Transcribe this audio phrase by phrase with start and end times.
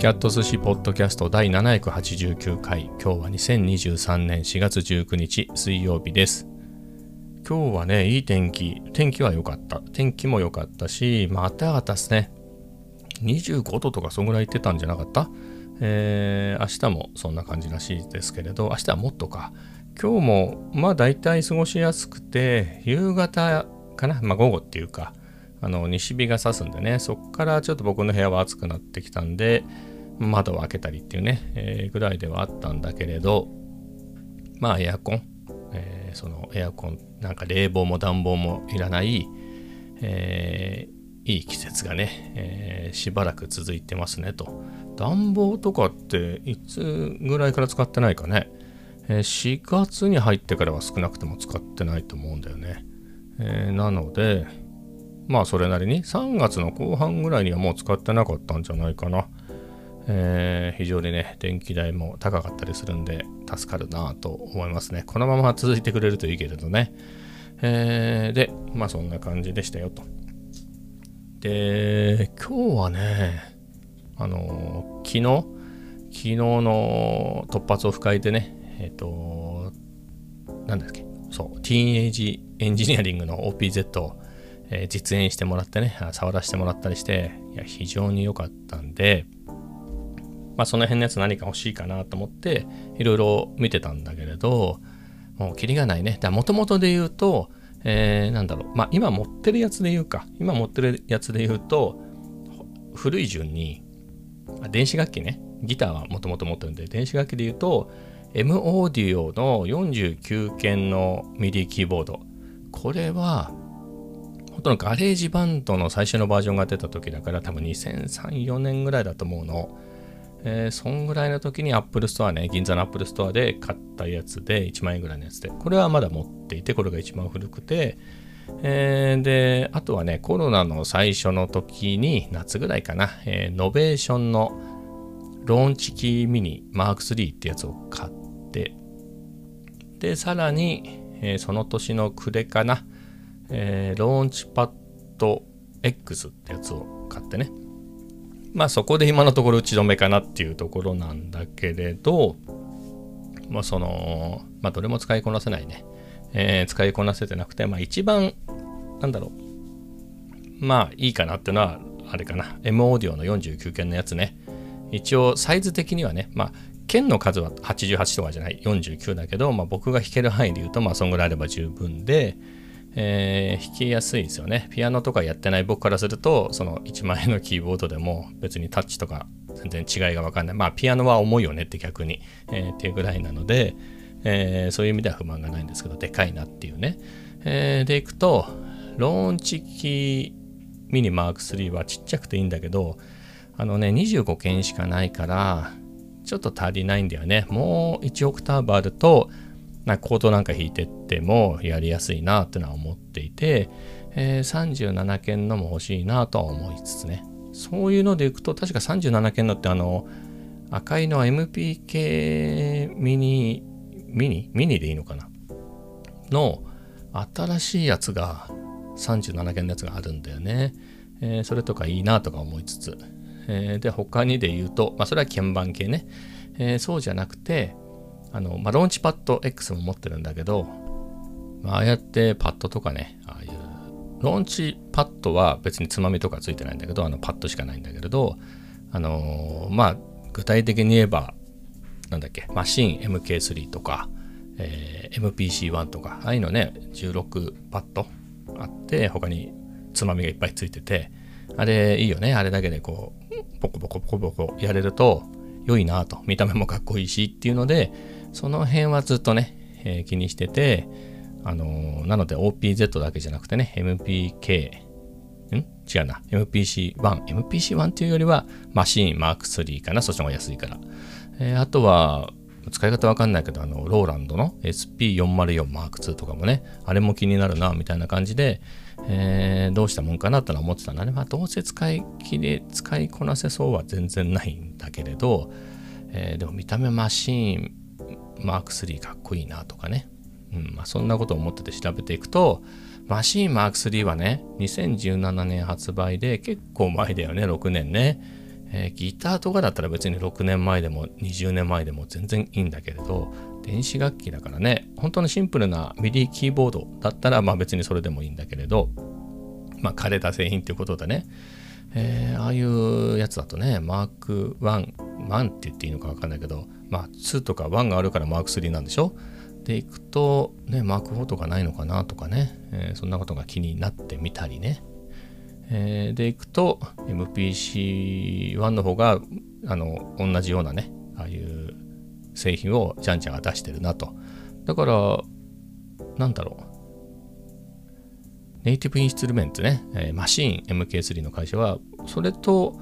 [0.00, 2.84] キャット寿司ポッドキャスト第789回。
[2.84, 6.46] 今日は2023年4月19日水曜日です。
[7.46, 8.80] 今日はねいい天気。
[8.94, 9.82] 天気は良かった。
[9.92, 12.32] 天気も良かったしまたかったですね。
[13.20, 15.28] 25度とかそんぐらい行ってたんじゃなかった？
[15.82, 19.52] えー、明日もそんな感じらしいですけれど明日はもっとか。
[20.00, 24.18] 今日もまあ大体過ごしやすくて夕方かな？
[24.22, 25.12] まあ午後っていうか
[25.60, 29.62] あの西日が差すんでねそっからちょっと僕の部屋は暑くなってきたんで
[30.26, 33.48] 窓を開けたりっていうね、えー、ぐらいではあったんだけれど
[34.58, 35.22] まあエアコン、
[35.72, 39.26] えー、そのエアコンなんか冷房も暖房もいらない、
[40.02, 44.62] えー、いい季節がね、えー、しばらく続いてますねと。
[44.96, 48.50] 暖房とかっていつぐらいから使ってないかね、
[49.08, 52.84] え4月に入ってからは少なくとも使ってないと思うんだよね、
[53.38, 54.46] えなので
[55.26, 59.26] まあそれなりに3月の後半ぐらいにはもう使ってなかったんじゃないかな。
[60.06, 65.02] えー、非常にね、電気代も高かったりするんで助かるなと思いますね。
[65.06, 66.92] このまま続いてくれるといいけれどね。
[67.62, 70.02] えー、で、まあそんな感じでしたよと。
[71.40, 73.40] で、今日はね、
[74.16, 75.22] あの、昨日、
[76.10, 79.72] 昨日の突発オフ会でね、えっ、ー、と、
[80.66, 84.20] なんだっけ、そう、ティーンエイジエンジニアリングの OPZ を
[84.70, 89.26] えー、実演してもらってね、触らせてもらったりして、いや、非常に良かったんで、
[90.60, 92.66] まあ、その辺のやつ何か欲しいかなと思って、
[92.98, 94.78] いろいろ見てたんだけれど、
[95.38, 96.18] もうキリがないね。
[96.20, 97.48] だもともとで言うと、
[97.82, 101.98] えー、なんだろう、まあ、今持ってるやつで言うか、今持ってるやつで言うと、
[102.94, 103.82] 古い順に、
[104.70, 107.90] 電子楽器ね、ギターはもともと持ってるんで、電子楽器で言うと、
[108.34, 112.20] M-Audio の49鍵の MIDI キーボード。
[112.70, 113.50] これは、
[114.50, 119.78] 本当の GarageBand の最初のバージョンが出た時だから多分2003、4年ぐらいだと思うの。
[120.44, 127.98] えー、そんぐらいの時に Apple Store ね、銀座の Apple Store で買ったやつで、1万円ぐらいのやつで、これはまだ持っていて、これが一番古くて、
[128.62, 134.50] えー、で、あとはね、コロナの最初の時に、夏ぐらいかな、えー、 Novation の
[135.44, 138.74] ローンチキーミニマーク3ってやつを買って、
[139.98, 142.84] で、さらに、えー、その年の暮れかな、
[143.50, 144.70] えー、ローンチパッ
[145.18, 145.42] ド
[145.82, 147.50] X ってやつを買ってね。
[148.52, 152.36] まあそこで今のところ打ち止めかなっていうところなんだけれど、
[153.48, 155.84] まあその、まあどれも使いこなせないね。
[156.32, 158.34] えー、使いこなせてなくて、まあ一番、
[159.00, 160.64] なんだろう。
[160.64, 161.80] まあいいかなっていうのは、
[162.10, 162.58] あれかな。
[162.62, 164.36] M オーディオの49件のやつね。
[164.92, 166.52] 一応サイズ的にはね、まあ
[166.90, 172.36] 剣の数は88とかじゃない49だけど、まあ、僕が弾ける範囲で言うとまあそんぐらいあれば十分で、
[172.96, 174.68] えー、弾きやすいですよね。
[174.70, 180.56] ピアノとかやってない僕からすると、その1万円のキーボードでも別にタッチとか全然違いがわかんない。
[180.56, 182.20] まあ、ピアノは重いよねって逆に、
[182.52, 183.74] えー、っていうぐらいなので、
[184.24, 186.98] えー、そういう意味では不満がないんですけど、でかいなっていうね。
[187.44, 188.46] えー、でいくと、
[188.96, 190.40] ローンチキー
[190.88, 192.98] ミニマーク3はちっちゃくていいんだけど、
[193.56, 195.72] あのね、25件しかないから、
[196.24, 197.46] ちょっと足りないんだよね。
[197.48, 199.30] もう1オクターブあると、
[199.90, 203.68] なコードなんか弾いてってもやりやすいなってのは思っていて、
[204.12, 207.24] えー、37件のも欲しいなとは思いつつね。
[207.52, 210.06] そういうのでいくと確か37件のってあの
[210.70, 213.64] 赤いのは MPK ミニ
[214.06, 214.50] ミニ？
[214.52, 215.28] ミニでいいのかな？
[216.30, 216.62] の
[217.12, 218.46] 新しいやつが
[218.96, 220.72] 37件のやつがあるんだよね、
[221.20, 222.98] えー、それとかいいなとか思いつつ、
[223.48, 226.06] えー、で他にで言うと、まあ、それは鍵盤系ね、
[226.58, 227.74] えー、そうじゃなくて
[228.32, 230.64] あの、まあ、ローンチパッド X も持ってるんだけど、
[231.62, 233.50] まあ、ああやってパッドとかね、ああいう、
[234.20, 238.36] ローンチパッドは別につまみとかついてないんだけど、あのパッドしかないんだけれど、
[238.92, 239.96] あのー、まあ、
[240.32, 241.34] 具体的に言えば、
[242.10, 244.08] なんだっけ、マシン MK3 とか、
[244.58, 248.06] えー、MPC1 とか、ああいうのね、16パッド
[248.58, 249.52] あって、他に
[249.94, 251.10] つまみがいっぱいついてて、
[251.56, 252.34] あれいいよね。
[252.34, 255.24] あれだけでこう、ポコポコポコポコやれると
[255.66, 256.22] 良いなと。
[256.26, 257.92] 見た目もかっこいいしっていうので、
[258.32, 260.88] その辺はずっとね、えー、気にしてて、
[261.44, 264.90] あのー、なので OPZ だけじゃなくてね、MPK、
[265.56, 265.66] ん？
[265.92, 266.22] 違うな。
[266.30, 267.24] MPC1。
[267.24, 270.02] MPC1 っていうよりは、マシーンマーク3かな？
[270.02, 270.78] そっちの方が安いから。
[271.40, 272.30] えー、あとは、
[272.70, 278.60] 使い方わかんないけど、あの、ローランドの SP404 マーク2とかもね、あれも気になるな、みたいな感じで、
[279.08, 281.12] えー、どうしたもんかなってのは思ってたんだね。
[281.12, 285.50] まあ、どうせ使い切れ、使いこなせそうは全然ないんだけれど、
[286.12, 287.72] えー、でも見た目マシーン
[288.42, 290.08] マーク3かっこいいなとかね、
[290.52, 292.62] うんまあ、そんなことを思ってて調べていくと
[293.06, 298.20] マシーンマーク3はね2017年発売で結構前だよね6年ね、
[298.72, 303.32] えー、ギターとかだったら別に6年前でも20年前でも全然いいんだけれど
[303.62, 308.90] 電子楽器だからね本当のシンプルなミディキーボードだったらまあ別にそれでもいいんだけれど
[309.80, 311.26] まあ枯れた製品っていうことでね、
[311.94, 314.94] えー、ああいうやつだとねマーク1
[315.28, 319.14] 1って言っていいのか分かんないけどまあ2とか1があるからマーク3なんでしょ？
[319.64, 324.82] でいくとねマーク4とかないのかなとかね、えー、そんなことが気になってみたりね。
[325.72, 329.20] えー、でいくと MPC1 の方が
[329.66, 331.74] あの同じようなねああいう
[332.34, 334.12] 製品をジャンちゃんが出してるなと。
[334.64, 335.20] だから
[336.16, 336.69] なんだろう。
[338.64, 342.78] ネイティブインストゥルメンツね、えー、マシーン MK3 の会社はそれと,、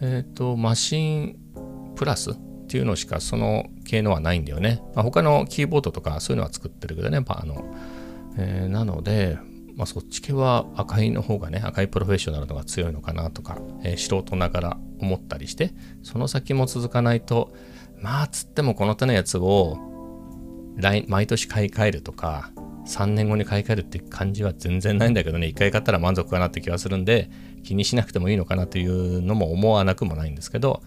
[0.00, 2.34] えーと、マシーンプラスっ
[2.68, 7.20] ていうのしかその系のはないんだよね、まあ、他のキーボードとかそういうのは作ってるけどね。
[7.20, 7.74] まあの、
[8.36, 9.38] えー、なので
[9.78, 15.72] まあ、そっち系は赤いの方がね赤いプロフェッショナルのが強いのかなとか、えー、素人ながら思ったりして
[16.02, 17.54] その先も続かないと
[18.00, 19.78] まあつってもこの手のやつを
[20.74, 22.50] 来毎年買い替えるとか
[22.88, 27.30] 3年後に買い替えるって感じは全然ないんだけどね一回買ったら満足かなって気はするんで
[27.62, 30.82] 気にしなくてもいいのかなというのも思わなくもないんですけど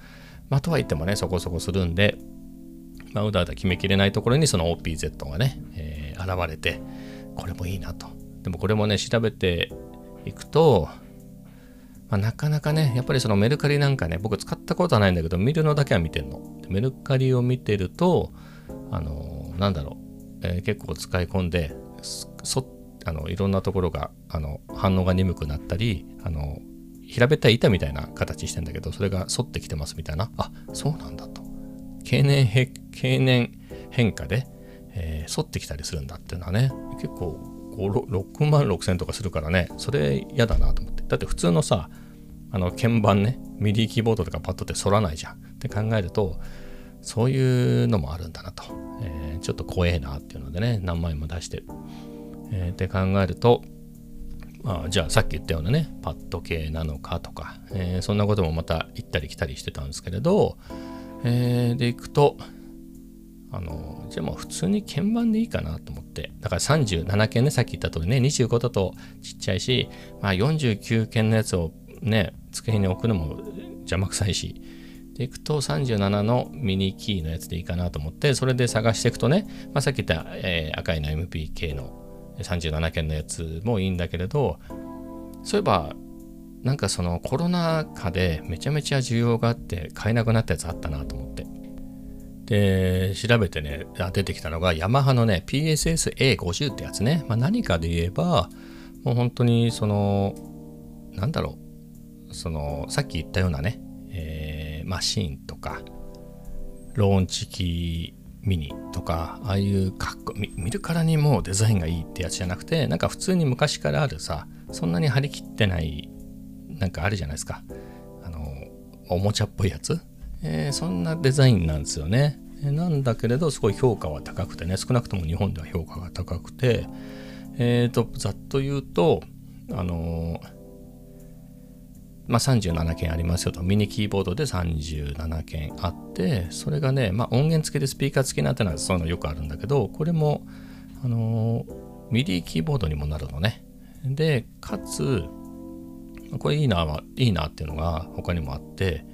[0.49, 2.17] まあとは言ってもねそこそこするんで
[3.13, 6.81] まあうだうだ決めきれないところにその OPZ がね、えー、現れて
[7.35, 9.71] これもいいなとでもこれもね、調べて
[10.25, 10.89] いくと、
[12.09, 16.41] まあ、なかなかね、やっぱりそのメルカリなんかね、僕使ったことはないんだけど、見るのだけは見てんの。
[16.67, 18.33] メルカリを見てると、
[18.89, 19.97] あの、なんだろ
[20.43, 22.65] う、えー、結構使い込んで、そ
[23.05, 26.59] あのいろんなところがあの反応が鈍くなったり、あの
[27.05, 31.41] 平べったい板みたいな形してんだけど、それが反ってきてますみたいな、あそうなんだと。
[32.03, 32.47] 経年
[32.91, 33.51] 経年
[33.89, 34.47] 変化で、
[34.93, 37.39] えー、反ってきたりするんだっていうのはね、結構
[37.75, 41.03] 6万6千とかするからね、それ嫌だなと思って。
[41.07, 41.89] だって普通のさ、
[42.51, 46.39] あの鍵盤ね、ミディキーボードとかパッドって反らないじゃんって考えると、
[47.01, 48.63] そういうのもあるんだなと。
[49.03, 51.65] えー、ちょっと怖えなっていうのでね、何枚も出してる。
[52.51, 53.63] えー、って考えると、
[54.63, 60.57] まあ、じゃあさっき言ったようなね、パッド系なのかとか、えー、そんなこともまた行ったり来たりしてたんですけれど、
[61.23, 62.37] えー、でいくと、
[63.51, 66.31] あの、じゃあもう普通に鍵盤でいいかなと思って。
[66.39, 69.89] だから37件ね、さっき言った通りね、25だとちっちゃいし、
[70.21, 71.71] まあ49件のやつを
[72.01, 73.41] ね、机に置くのも
[73.79, 74.61] 邪魔くさいし。
[75.21, 84.59] でいくと37のミニキーのやつでいいかなと思って、それで探していくとね、まあ、さっき言った、えー、赤いの MPK の37件のやつもいいんだけれど、
[85.43, 85.93] そういえば、
[86.63, 91.45] なんかそのコロナ禍でめちゃめちゃ需要があって買えなくなったやつあったなと思って。
[92.45, 97.23] で、調べてね、出てきたのが、ヤマハのね、PSS-A50 ってやつね。
[97.27, 98.49] まあ、何かで言えば、
[99.03, 100.33] もう本当に、その、
[101.13, 101.59] なんだろ
[102.29, 103.79] う、その、さっき言ったようなね、
[104.85, 105.81] マシンとか、
[106.93, 116.09] ローンチキミニとか、ああいうかっこ見るからにもうデザインがいいってやつじゃなくて、なんか普通に昔からあるさ、そんなに張り切ってない、
[116.69, 117.63] なんかあるじゃないですか。
[118.23, 118.39] あの、
[119.09, 119.99] おもちゃっぽいやつ。
[120.43, 122.41] えー、そんなデザインなんですよね。
[122.63, 126.85] なんだけれどすごい評価は高くてね少なくとも日本では評価が高くて
[127.57, 129.21] えっ、ー、とざっと言うと
[129.71, 130.39] あのー、
[132.27, 140.45] まあ、37件ありますよとミニキーボードで37件あってそれがね、まあ、音源付きでスピーカー付きなんてのはそういうのよくあるんだけどこれも
[141.03, 141.65] あの、
[142.11, 143.65] ミディキーボードにもなるのね
[144.03, 145.23] でかつ
[146.39, 149.05] これいいないいなっていうのが他にもあって、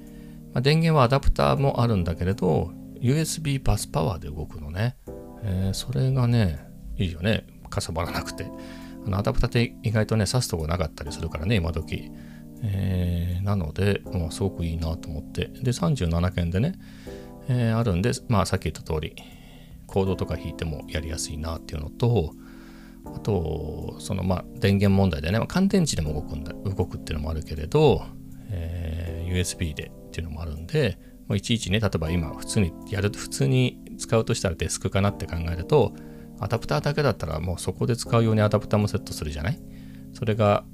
[0.52, 4.96] まあ、電源はアダプターもあるんだけれど USB バスパワーで動くのね。
[5.42, 6.58] えー、それがね、
[6.96, 7.46] いいよね。
[7.70, 8.50] かさばらなくて。
[9.06, 12.10] あのアダプターって意外とね、挿すとこなかったりするからね、今時。
[12.62, 15.46] えー、なので、まあ、すごくいいなと思って。
[15.62, 16.74] で、37件でね、
[17.48, 19.14] えー、あるんで、まあ、さっき言った通り、
[19.86, 22.32] コードとか弾いてもやりやすいなっていうのと、
[23.06, 28.02] あと、そのまあ電源問題でね、まあ、乾電池でも動くんだ動くっていうのもあるけれど、
[28.50, 35.94] えー、USB でっていうのもあるんで、もいちいちね、例えば今普通にやる、普通に使うとしたらデスクかなって考えると、
[36.40, 39.60] アダプターだけだったらもうそこで使うようにアダプターもセットするじゃない？
[40.12, 40.64] それが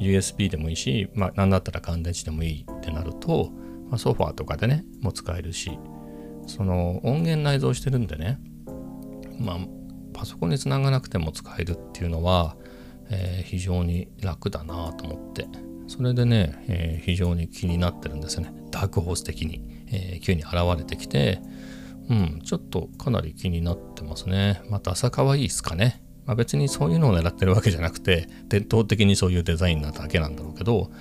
[0.00, 3.50] USB でもいいし、まあなんだったら乾電池でもいいってなると、
[3.88, 5.78] まあ、ソファーとかでね、もう使えるし、
[6.46, 8.38] その音源内蔵してるんでね、
[9.38, 9.58] まあ
[10.12, 12.56] パソコンにつながなくても使えるっていうのは、
[13.10, 15.46] えー、非常に楽だなと思って、
[15.86, 18.52] それでね、えー、非常に気になってるんですよね。
[18.70, 19.80] ダークホース的に。
[19.92, 21.40] えー、急に現れてきて、
[22.08, 24.62] うん、ちょっとかなり気になってますね。
[24.68, 26.02] また朝可愛いですかね。
[26.30, 30.92] まあ、別にそういうのを狙ってるわけじゃなくて、伝統的にそういうデザインなだけなんだろうけど、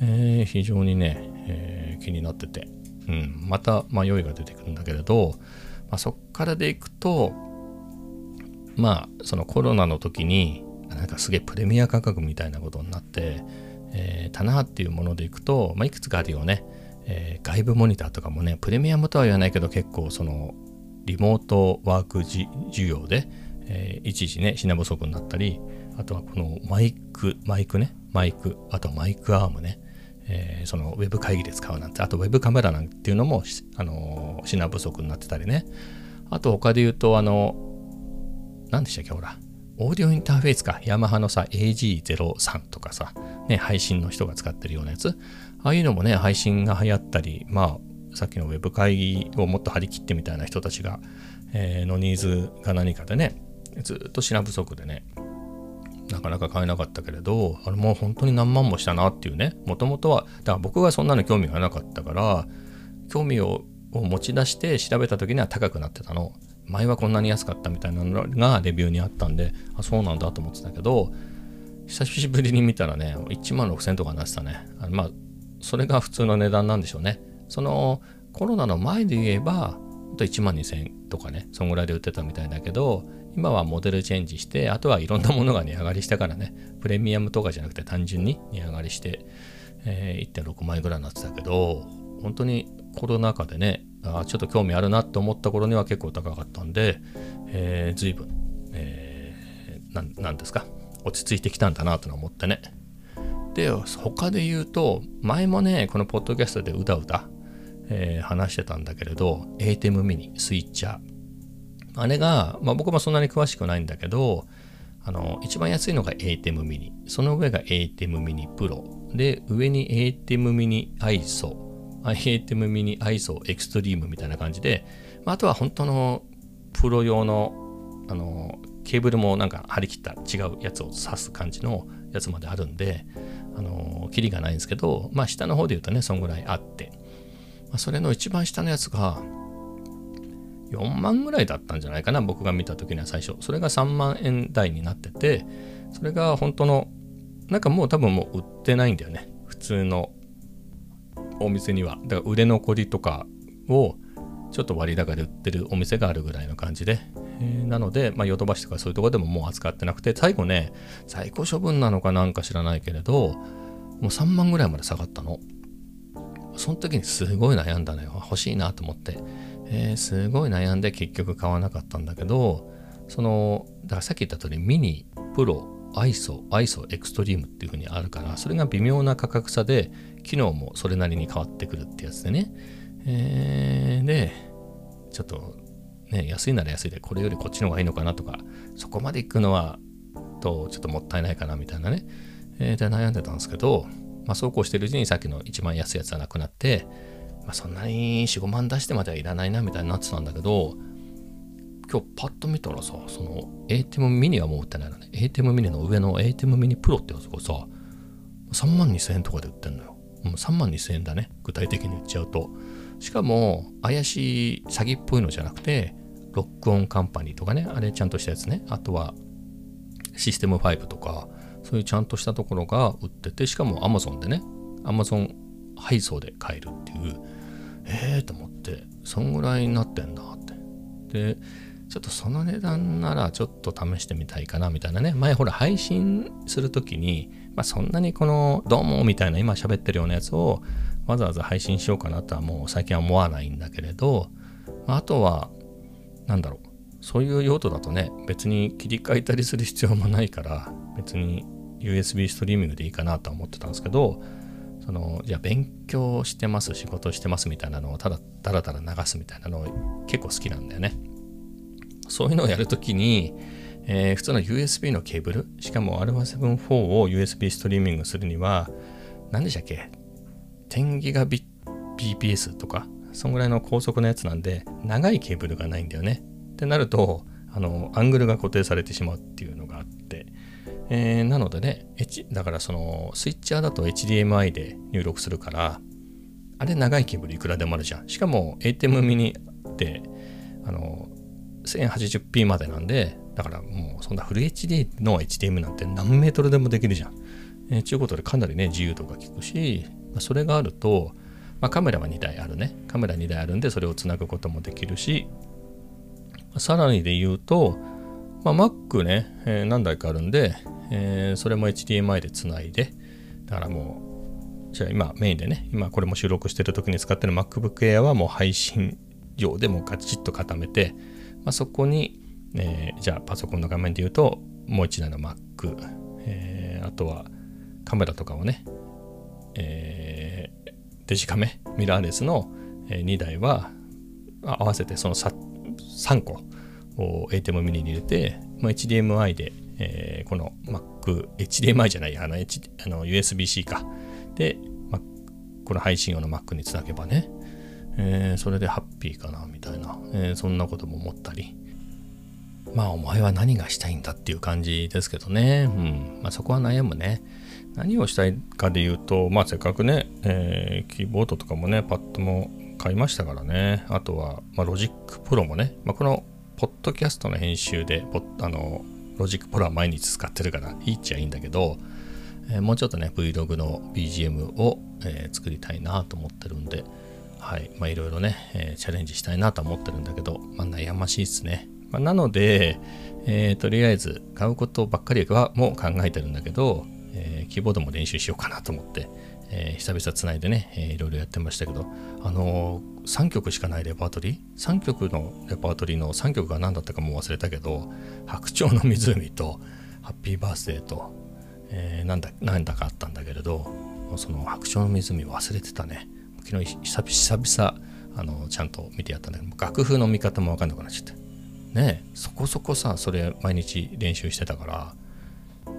[0.00, 1.18] えー、非常にね、
[1.48, 2.68] えー、気になってて、
[3.08, 5.34] うん、また迷いが出てくるんだけれど、
[5.90, 7.32] まあ、そっからでいくと
[8.76, 13.42] まあそのコロナの時になんかすげえプレミア価格みたいなことになって、
[13.92, 16.64] えー、棚っていうものでいくと、まあ、いくつかあるよね、
[17.06, 20.54] えー、外部モニターとかもねプレミアムとは言わないけど結構その
[21.04, 23.26] リモートワーク需要で、
[23.68, 25.60] えー、一時ね品不足になったり
[25.96, 29.80] あとはこのマイクマイクねマイクあとマイクアームね
[30.28, 33.42] えー、そのウェブ会議で使うなんてあとウェブカメラなんていうのも、
[33.76, 35.64] あの品不足になってたりね。
[36.30, 37.56] あと他で言うとあの
[38.70, 39.38] 何でしたっけほら。
[39.80, 40.80] オーディオインターフェースか。
[40.84, 43.14] ヤマハのさ AG03 とかさ、
[43.48, 45.16] ね、配信の人が使ってるようなやつ。
[45.62, 47.78] ああいうのもね配信が流行ったりま
[48.12, 51.00] あさっきのウェブ会議をもっと張り切ってみたいな人たちが、
[51.52, 53.47] えー、のニーズが何かでね
[53.82, 55.04] ずっと品不足でね
[56.10, 62.46] なかなか買えなかったけれどあれもう本当に何万もしたなっていうねもともとはだから僕がそんなの興味がなかったから
[63.10, 66.32] 興味を持ち出して調べた時には高くなってたの。
[66.66, 71.10] 前はこんなに安かったみたいなのがレビューにあったんであそうなんだと思ってたけど
[71.86, 74.66] 久しぶりに見たらね1万6000とかなってたね。
[74.78, 75.10] あまあ
[75.60, 77.20] それが普通の値段なんでしょうね。
[77.48, 78.02] その
[78.34, 79.78] コロナの前で言えば
[80.16, 83.08] 1万2000とかねそんぐらいで売ってたみたいだけど
[83.38, 89.24] 今はモデルチェンジして、あとはいろんなものが値上がりしたからね、プレミアムとかじゃなくて単純に値上がりして、
[89.84, 91.86] えー、1.6万円ぐらいになってたけど、
[92.20, 97.00] 本当にコロナ禍でね、あちょっと興味あるなと思った頃には結構高かったんで、
[97.46, 98.28] え、随分、
[98.72, 100.66] えー、なんですか、
[101.04, 102.60] 落ち着いてきたんだなと思ってね。
[103.54, 107.28] で、他で言うと、前もね、このポッドキャストでうだうだ、
[107.88, 111.07] えー、話してたんだけれど、ATEM ミニ、スイッチャー、
[111.98, 114.46] あれが、まあ、僕もそんなに詳しくないんだけど、
[115.04, 116.92] あの、一番安いのが ATEM mini。
[117.06, 119.16] その上が ATEM mini Pro。
[119.16, 121.56] で、上に ATEM mini ISO。
[122.04, 124.84] ATEM mini ISO Extreme みたいな感じで、
[125.24, 126.22] まあ、あとは本当の
[126.72, 127.52] プロ用の、
[128.08, 133.06] あの、ケーブルもなんか張り切った違うやつを挿す感じのやつまであるんで、
[133.56, 136.92] あの、キリがないんですけど、まあ下の方で言うとね、そんぐらいあって、
[137.68, 139.20] まあ、それの一番下のやつが、
[140.70, 143.36] 4万ぐらいだったんじゃないかな僕が見た時には最初。
[143.40, 145.44] それが3万円台になってて
[145.92, 146.88] それが本当の
[147.48, 149.28] なんかもう多分もう売ってないんだよね。
[149.46, 150.12] 普通の
[151.40, 151.98] お店には。
[152.04, 153.26] だから売れ残りとか
[153.68, 153.96] を
[154.50, 156.98] ちょっと割高で売ってるお店があるぐらいの感じで、
[157.40, 160.72] えー、なので、まあ、ヨドバシとかそういうとこでももう扱ってなくて最後ね
[161.06, 163.34] 在庫処分なのかなんか知らないけれど
[164.00, 165.38] もう3万ぐらいまで下がったの。
[166.56, 168.12] その時にすごい悩んだのよ。
[168.14, 169.18] 欲しいなと思って。
[169.70, 172.70] えー、すごい悩んで結局買わなかったんだけど
[173.08, 179.90] そのだからさっき言った通りミニプロアイソアイソエクストリームっていう風にあるからそれが微妙な価格差で
[180.22, 182.52] 機能もそれなりに変わってくるってやつでね、
[183.06, 184.32] えー、で
[185.10, 185.56] ちょっと
[186.10, 188.38] ね安いなら安いでこれよりこっちの方がいいのかなとか
[188.76, 189.78] そこまで行くのは
[190.40, 192.04] とちょっともったいないかなみたいなね、
[192.58, 193.86] えー、で悩んでたんですけど、
[194.26, 196.86] まあ、そうこうしてるうちにさっきの一番安いやつはなくなって
[197.48, 200.74] まあ、そんなに4、5万出してまではいらないなみたいになってたんだけど、
[201.90, 205.08] 今日パッと見たらさ、その ATEM ミニはもう売ってないのね。
[205.14, 207.66] ATEM ミニの上の ATEM ミニプロってやつがさ、
[208.52, 209.96] 3万2000円とかで売ってんのよ。
[210.24, 211.30] う3万2000円だね。
[211.42, 212.50] 具体的に言っちゃうと。
[212.98, 215.94] しかも、怪しい詐欺っぽいのじゃなくて、
[216.34, 218.62] ロックオンカンパニーとかね、あれちゃんとしたやつね。
[218.68, 219.14] あとは、
[220.14, 221.28] システム5とか、
[221.62, 224.42] そういうちゃんとしたところが売ってて、しかも Amazon でね、
[224.84, 225.34] Amazon
[225.78, 227.37] 配送で買えるっていう、
[227.88, 230.54] ええー、と思ってそんぐらいになってんだって。
[231.34, 231.38] で
[231.88, 235.14] ちょっとその値段ならちょっと試してみたいかなみたいなね。
[235.14, 240.62] 前ほら配信する時に、まあ、そんなにこの「どうも」みたいな今喋ってるようなやつを
[241.06, 244.28] わざわざ配信しようかなとはもう最近は思わないんだけれど、
[244.86, 245.50] まあ、あとは
[246.26, 246.68] 何だろう。
[247.00, 251.46] そういう用途だとね別に切り替えたりする必要もないから別に
[251.78, 254.20] USB ストリーミングでいいかなとは思ってたんですけど
[254.88, 260.94] そのいや勉強してます仕事してますみたいなのをただだらだら流すみたいなの結構好きなんだよね。
[262.08, 263.34] そういうのをやるときに、
[263.84, 268.70] えー、普通の USB のケーブルしかも α7-4 を USB ストリーミングするには
[269.30, 269.90] 何でしたっけ
[270.70, 276.22] ？10ギガ BPS とかそんぐらいの高速のやつなんで長いケーブルがないんだよね。
[276.52, 280.24] ってなるとあのアングルが固定されてしまうっていうのがあって。
[280.90, 285.80] えー、なのでね、H、だからそのスイッチャーだと HDMI で入力するから、
[286.58, 288.08] あれ長いケーブルいくらでもあるじゃん。
[288.08, 289.36] しかも ATEM ミニ
[289.68, 290.02] って
[290.64, 291.08] あの
[291.64, 297.14] 1080p までなんで、だからもうそんなフル HD の HDM なんて何メートルでもできるじゃん。
[297.70, 301.12] えー、ちゅうことでかなりね、自由度が効くし、まあそれがあると、
[301.60, 305.26] まあ、カメラは2台あるねカメラ2台あるんでそれをつなぐこともできるし
[306.56, 307.76] さらにで言うと、
[308.44, 310.56] まあ、Mac ね、えー、何台かあるんで、
[310.90, 312.92] えー、それも HDMI でつないで
[313.44, 318.98] だからもうじゃあ今メインでね今これも収録してる時に使ってる MacBook Air はもう配信
[319.36, 320.94] 用でもうガチッと固めて、
[321.44, 322.20] まあ、そこに、
[322.54, 325.36] えー、じゃあパソコンの画面で言うともう1台の Mac、
[326.26, 327.26] えー、あとは
[327.84, 328.64] カメラとかをね、
[329.54, 330.72] えー、
[331.06, 332.52] デジカメミラーレスの
[332.88, 333.70] 2台は
[334.42, 336.42] 合わせてその3個
[336.96, 343.84] を ATEM ミニに入れて、まあ、HDMI で、えー、この Mac、HDMI じゃない、あの、H、あの USB-C か。
[344.34, 344.58] で、
[344.90, 345.00] ま、
[345.64, 347.28] この配信用の Mac につなげばね、
[347.96, 351.56] えー、それでハッピーかな、みたいな、えー、そんなことも思ったり。
[352.74, 355.68] まあ、お前は何がしたいんだっていう感じですけどね。
[355.68, 356.20] うん。
[356.22, 357.22] まあ、そこは悩むね。
[357.74, 363.84] 何をしたいかで言うと、まあ、せっかくね、えー、キーボードとかもね、パッドも買いましたからね。
[363.88, 366.24] あとは、まあ、 Logic Pro もね、まあ、この
[366.56, 368.84] ポッドキャストの編集で、ポッあの、
[369.18, 371.78] Logic Pro は毎日使ってるからいいっちゃいいんだけど、
[372.50, 376.84] えー、もうちょっとね、Vlog の BGM を、えー、作りたいなと思ってるんで、
[377.38, 381.68] はい、まあいろいろね、えー、チャレンジしたいなと思ってるんだけど、まあ悩ましいっすね。
[381.90, 382.78] まあ、なので、
[383.26, 389.08] えー、とりあえず買うことばっかりはもう考えてるんだけど、えー、キーボードも練習しようかなと思って、
[389.50, 391.86] えー、久々つないでね、えー、いろいろやってましたけど、
[392.22, 397.90] あのー、3曲しかないレパートリー ?3 曲のレパートリーの3曲が何だったかも忘れたけど、
[398.26, 399.60] 白鳥の湖と、
[400.02, 401.12] ハッピーバースデーと、
[401.70, 403.66] えー、なんだ、なんだかあったんだけれど、
[404.16, 406.08] その白鳥の湖忘れてたね。
[406.44, 407.80] 昨日久々、
[408.16, 411.28] あの、ちゃんと見てやったんだけど、楽譜の見方もわかんなくなっちゃって。
[411.74, 414.94] ねそこそこさ、それ毎日練習してたから、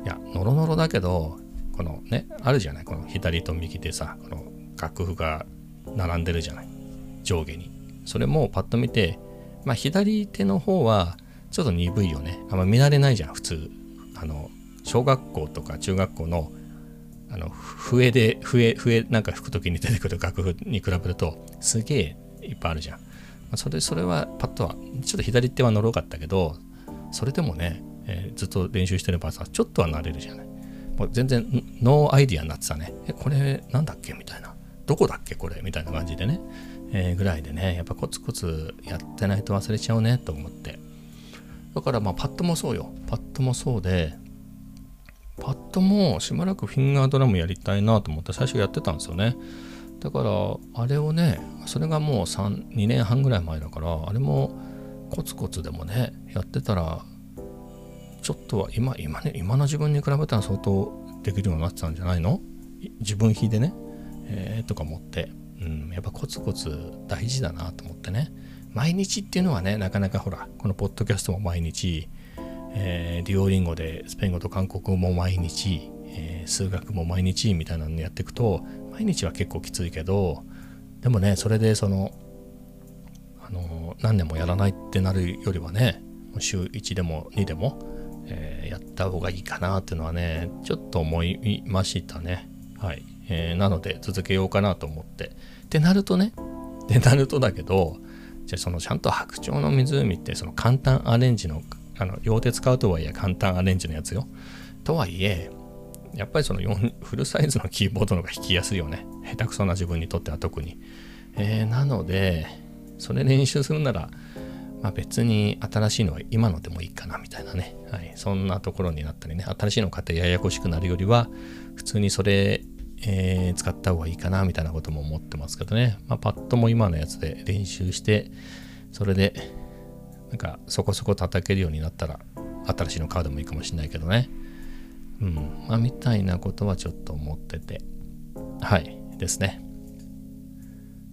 [0.03, 1.39] いや、ノロノロだけど、
[1.80, 2.84] このね、あるじゃない？
[2.84, 4.44] この左と右でさ、この
[4.78, 5.46] 楽譜が
[5.96, 6.68] 並んでるじゃない？
[7.24, 7.72] 上下に。
[8.04, 9.18] それもパッと見て、
[9.63, 11.15] まあ左手の方は
[11.52, 12.38] ちょっと鈍いよね。
[12.52, 13.72] あんま見慣れないじゃん、普通。
[14.18, 14.50] あの、
[14.84, 16.52] 小学校とか中学校の
[17.32, 23.00] あの笛で笛笛なんか吹く時に出てくる楽譜に比べるとすげえいっぱいあるじゃん。
[23.56, 26.58] それそれはパッとはちょっと左手はのろかったけど
[27.13, 30.48] それでもね、えー、ずっと練習してればさちょっとは慣れるじゃない？
[30.99, 31.47] もう全然
[31.82, 32.93] no idea になってたね。
[33.07, 34.13] え、これなんだっけ？
[34.13, 34.53] みたいな。
[34.85, 35.33] どこだっけ？
[35.35, 35.62] これ？
[35.63, 36.39] みたいな感じでね。
[36.91, 40.77] えー、ぐらいでね、やっぱコツコツやってないと忘れちゃうねと思って。
[41.73, 42.91] だからまあパッドもそうよ。
[43.07, 44.13] パッドもそうで、
[45.39, 49.38] パッドもしばらくフィンガードラムやりたいなと思って最初やってたんですよね。
[50.01, 54.51] だからあれをね、それがもう3、2年半ぐらい前だから、あれも
[55.12, 57.05] コツコツでもね、やってたら
[58.21, 60.91] ちょっとは今、今ね、今の自分に比べたら相当
[61.23, 62.41] できるようになってたんじゃないの？
[62.99, 63.73] 自分比でね、
[64.25, 68.32] えー、とか思って、うん、やっぱコツコツ大事だなと思ってね。
[68.71, 72.08] 毎日っていうのはね、なかなかほら、このポッドキャストも毎日、
[72.73, 80.43] えー、デュオリンゴでスペイン語と韓国語も毎日、えー、数学も毎日みたいなのやっていくと、毎日は結構きついけど、
[81.01, 82.12] でもね、それでその、
[83.41, 86.03] あの、何年もやらないってなるよりはね、
[86.38, 87.79] 週1でも2でも、
[88.30, 92.50] えー、やった方がいいかなっていうのはね、ちょっと思いましたね。
[92.78, 93.04] はい。
[93.30, 95.32] えー、なので続けようかなと思って。
[95.65, 96.34] ってなるとね、
[96.84, 97.98] ってなるとだけど、
[98.46, 101.62] じゃあそのちゃんと白鳥の湖ってその簡単アレンジの、
[101.98, 104.28] あの、両手使うとはいえ簡単アレンジのやつよ。
[104.84, 105.52] とはいえ、
[106.15, 109.06] やっぱりその4フルサイズのキーボードの方が弾きやすいよね。
[109.24, 110.80] 下手くそな自分にとっては特に。
[111.36, 112.48] えー、なので、
[112.98, 114.10] それ練習するなら、
[114.82, 121.28] まあ、別に新しいのは今のでもいいかなみたいなね、はい、そんなところになったりね、新しいの買ってややこしくなるよりは、
[121.76, 122.62] 普通にそれ、
[123.02, 128.32] えー、使った方がいいかなみたいなことも思ってますけどね、まあ、パッドも今のやつで練習して、
[128.92, 129.34] それで、
[130.30, 132.20] なんかそこそこ叩けるようになったら、
[132.65, 134.30] 新しいの買うでもいいかもしれないけどね。
[135.22, 137.82] うん、まあ、みたいなことはちょっと思ってて、
[138.62, 138.98] はい。
[139.18, 139.68] ですね。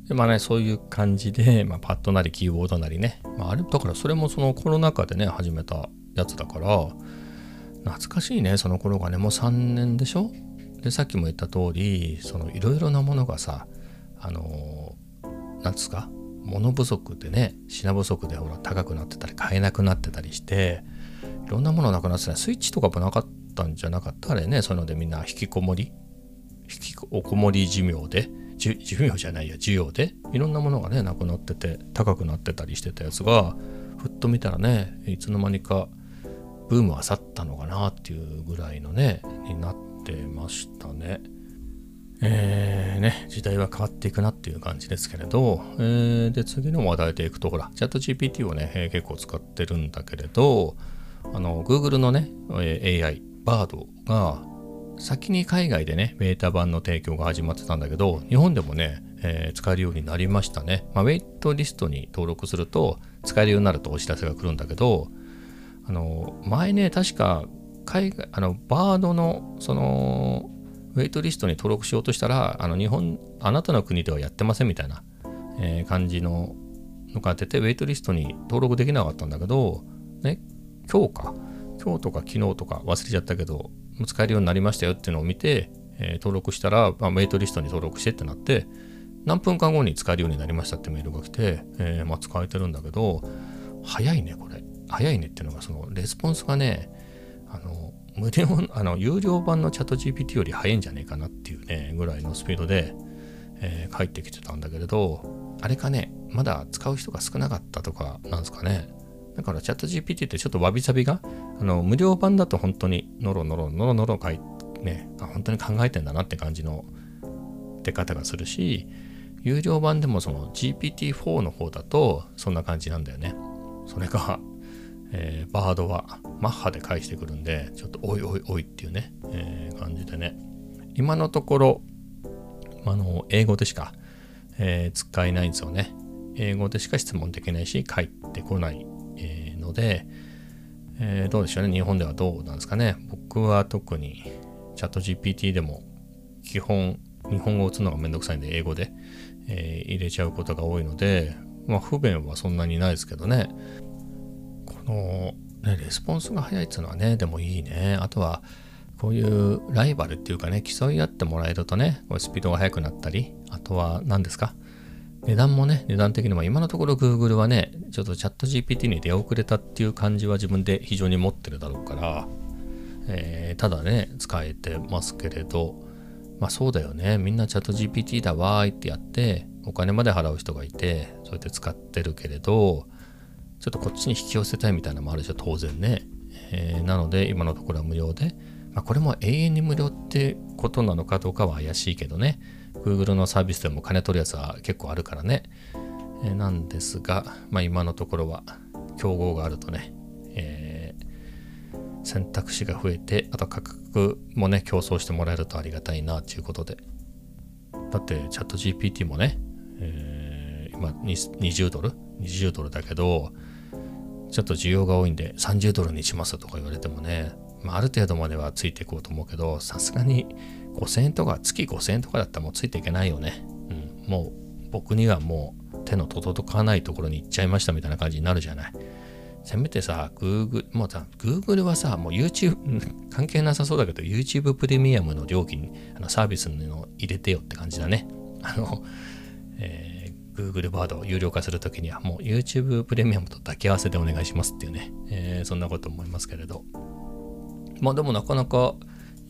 [0.09, 6.89] でまあね、そういう感じで、 まあ、パッドなりキーボードなりね、まあ、あれだからそれもそのコロナ禍でね始めたやつだから
[7.85, 9.17] 懐かしいねその頃がね。
[9.17, 10.31] もう3年でしょ？
[10.83, 13.67] でさっきも言った通りそのいろいろなものがさ
[14.21, 14.95] あの
[15.63, 16.09] なんですか？
[16.45, 20.85] 物不足でね品不足でほら高くなってたり買えなくなってたりして
[21.47, 24.31] いろんなものなくなってたスイッチとかもなかったんじゃなかった？
[24.33, 25.93] あれねそういうのでみんな引きこもり
[26.73, 30.15] 引きこもり寿命で寿命じゃないや需要で？
[30.33, 33.55] いろんなものがねなくなってて高くなってたりしてたやつが
[33.99, 35.89] ふっと見たらねいつの間にか
[36.69, 41.21] ブームは去ったのかなっていうぐらいのねになってましたね。
[42.23, 50.77] えー、ね、時代は変わっていくなっていう感じですけれど、えー、で、次の話題でいくと、ほら、チャット GPT をね、えー、結構使ってるんだけれど、
[51.35, 54.43] あの、Google のね、AI、BARD が、
[54.99, 60.87] 先に海外でね、ベータ版の提供が始まってたんだけど、日本でもね、えー、使えるようになりましたね。
[60.95, 65.09] まあ、ウェイトリストに登録すると、使えるようになるとお知らせが来るんだけど、
[65.87, 67.45] あの、前ね、確か、
[67.85, 70.51] 海外、あの、バードの、その、
[70.95, 75.03] ウェイトリストに登録しようとしたら、あの、日本、あなたの国ではやってませんみたいな、
[75.61, 76.55] えー、感じの
[77.17, 79.85] のが出て、ウェイトリストに登録できなかったんだけど、
[80.23, 80.41] ね、
[80.91, 81.35] 今日か、
[81.83, 83.71] 今日とか昨日とか忘れちゃったけど、
[84.05, 88.67] 使えるようになりましたよっていうのを見て、えー、登録したら、まあ、ウェイトリストに登録してってなって、
[89.25, 93.23] 何分間後に使えるようになりましたってメールが来て、えー、まあ、使えてるんだけど、
[93.85, 94.63] 早いね、これ。
[94.89, 96.91] 早いねっていうのが、そのレスポンスがね、
[97.49, 102.95] あの、無料、 あの、有料版のチャット GPT より早いんじゃねえかなっていうね、ぐらいのスピードで、
[103.61, 108.89] えー、帰ってきてたんだけれど、あれかね、まだ使う人が少なかったとかなんですかね。
[109.37, 111.21] だからチャット GPT ってちょっとわびさびが、
[111.61, 116.85] あの、無料版だと本当にノロノロノロノロ書いて、ね、本当に考えてんだなって感じの
[117.83, 118.87] 出方がするし、
[119.43, 123.35] 有料版でもその GPT-4 の方だとそんな感じなんだよね。
[123.87, 124.41] それが、
[125.13, 130.37] えー、バードはマッハで返してくるんで、ちょっとおいおいおいっていうね、えー、感じでね。
[130.95, 131.83] 今のところ、
[132.85, 133.93] あの、英語でしか、
[134.59, 135.95] えー、使えないんですよね。
[136.37, 138.87] 英語でしか質問できないし、返ってこない、
[139.67, 140.07] ので、
[140.99, 141.73] えー、どうでしょうね。
[141.73, 142.97] 日本ではどうなんですかね。
[143.11, 144.23] 僕は特に
[144.77, 145.83] チャット GPT でも
[146.43, 146.99] 基本
[147.31, 148.93] 日本語を打つのがめんどくさいんで英語で、
[149.49, 153.49] えー、入れちゃうことが多いので、まあ不便はそんなにないですけどね。
[154.65, 155.35] この、
[155.69, 157.99] ね、レスポンスが早いっていうのはね、でもいいね。
[158.01, 158.43] あとは、
[158.99, 164.55] こういうライバルっていうかね、競い合ってもらえるとね、これスピードが速くなったり、あとは何ですか？
[165.25, 172.29] 値段もね、値段的にも今のところ Google はね、ちょっとチャット GPT に出遅れたっていう感じは自分で非常に持ってるだろうから、
[173.09, 175.83] えー、ただね、使えてますけれど、
[176.41, 182.87] まあそうだよね、みんなチャット GPT だわーいってやって、お金まで払う人がいて、そうやって使ってるけれど、
[183.59, 186.07] ちょっとこっちに引き寄せたいみたいなのもあるでしょ、当然ね。
[186.53, 188.35] えー、なので、今のところは無料で、
[188.73, 192.39] まあ、これも永遠に無料ってことなのかどうかは怪しいけどね。
[192.85, 195.45] Google のサービスでも金取るやつは結構あるからね。
[196.23, 198.43] えー、なんですが、まあ、今のところは
[198.99, 199.93] 競合があるとね、
[200.35, 206.77] えー、選択肢が増えて、あと価格もね、競争してもらえるとありがたいなということで。
[207.91, 209.39] だってチャット GPT もね、
[209.79, 213.33] えー、今20ドル ?20 ドルだけど、
[214.31, 220.27] ちょっと需要が多いんで30ドルにしますとか言われてもね、まあ、ある程度まではついていこうと思うけど、さすがに
[220.77, 223.45] 5000円とか、月5000円とかだったらもうついていけないよね。
[223.71, 224.33] うん、も
[224.67, 228.73] う僕にはもう手の届かないところに行っちゃいましたみたいな感じになるじゃない。
[229.45, 238.09] せめてさ、Google、もうさ、Google はさ、もう YouTube、関係なさそうだけど、YouTube プレミアムの料金、あのサービスの入れてよって感じだね。
[238.43, 238.83] あの、
[239.59, 246.65] えー、Google バードを有料化するときには、もう YouTube プレミアムと抱き合わせでお願いしますっていうね、えー、そんなこと思いますけれど。
[247.81, 248.75] まあでもなかなか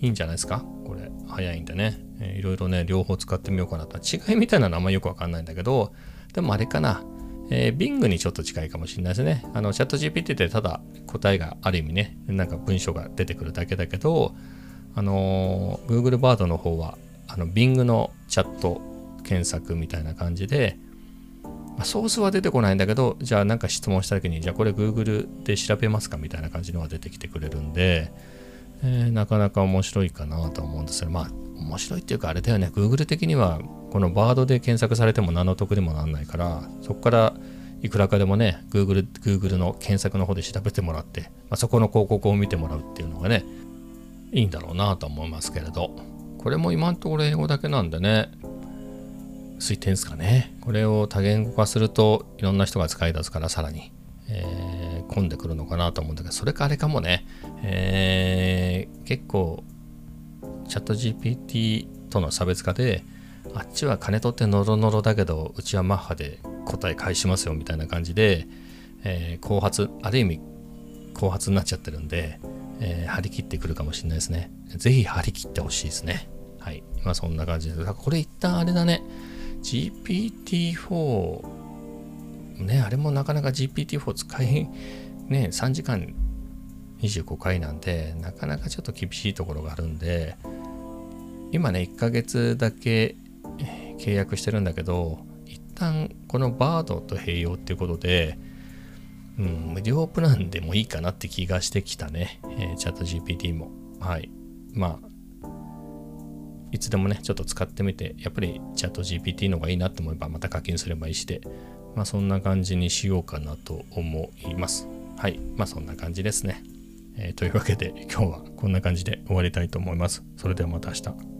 [0.01, 0.65] いいんじゃないですか？
[0.85, 3.99] これ早いんでね、えー、いろいろね両方使ってみようかなと。
[3.99, 5.93] 違いみたいなのあんまよくわかんないんだけど。
[6.35, 7.03] でもあれかな。
[7.49, 9.45] えー、Bing にちょっと近いかもしれないですね。
[9.55, 14.35] あの、チャット GPT ってただ答えがある意味ね、なんか文章が出てくるだけだけど、
[14.97, 18.81] あのー、Google バードの方は、あの、Bing のチャット
[19.23, 20.77] 検索みたいな感じで、
[21.45, 28.11] まあ、ソースは出てこないんだけど、じゃあなんか質問した時に、じゃあこれ Google で調べますかみたいな感じのが出てきてくれるんで、
[28.83, 31.11] えー、なかなか面白いかなと思うんですよ。
[31.11, 33.61] まあ、面白いっていうかあれだよね、Google 的には
[33.91, 37.35] このバードで検索されても何の得にもなんないから、そこから
[37.83, 43.45] いくらかでもね、Google, Google の検索の方で調べてもらって、まあ、そこの広告を見てもらうっていうのがね、
[44.33, 45.91] いいんだろうなと思いますけれど、
[46.39, 48.31] これも今のところ英語だけなんでね、
[49.59, 50.55] 空いてんすかね。
[50.61, 53.93] これを多言語化するといろんな人が使い出すからさらに、
[54.29, 57.27] えー、混んでくるのかなと思うんだけど、それかあれかもね、
[57.63, 59.65] えー、結構
[60.69, 63.05] チャット GPT との差別化で、
[63.55, 68.47] あっちは金取ってノロノロだけど、うちはマッハで答え返しますよみたいな感じで、
[69.05, 70.41] えー、後発、ある意味
[71.15, 72.41] 後発になっちゃってるんで、
[72.81, 74.51] えー、張り切ってくるかもしれないですね。
[74.69, 76.29] ぜひ張り切ってほしいですね。
[76.59, 76.83] はい。
[77.05, 77.95] まあそんな感じです。
[77.95, 79.03] これ一旦あれだね。
[79.63, 81.66] GPT-4
[82.59, 84.69] ね、あれもなかなか GPT-4 使い、
[85.29, 86.15] ね、3時間
[87.01, 90.37] 25回なんで、なかなかちょっと厳しいところがあるんで、
[91.53, 93.17] 今ね、1ヶ月だけ
[93.99, 98.39] 契約してるんだけど、一旦このバードと併用っていうことで、
[99.39, 102.41] うん、無料プランでもいいかなって気がしてきたね。
[102.59, 103.71] えー、チャット GPT も。
[104.01, 104.31] はい。
[104.73, 105.49] まあ、
[106.73, 111.43] いつでもね、ちょっと使ってみて、やっぱりチャット GPT の方がいいなと思えば、また課金すればいいしで、
[111.97, 114.87] まあそんな感じにしようかなと思います。
[115.19, 115.41] はい。
[115.57, 116.63] まあそんな感じですね。
[117.17, 120.23] えー、というわけで今日はこんな感じで終わりたいと思います。
[120.37, 121.36] それではまた明日。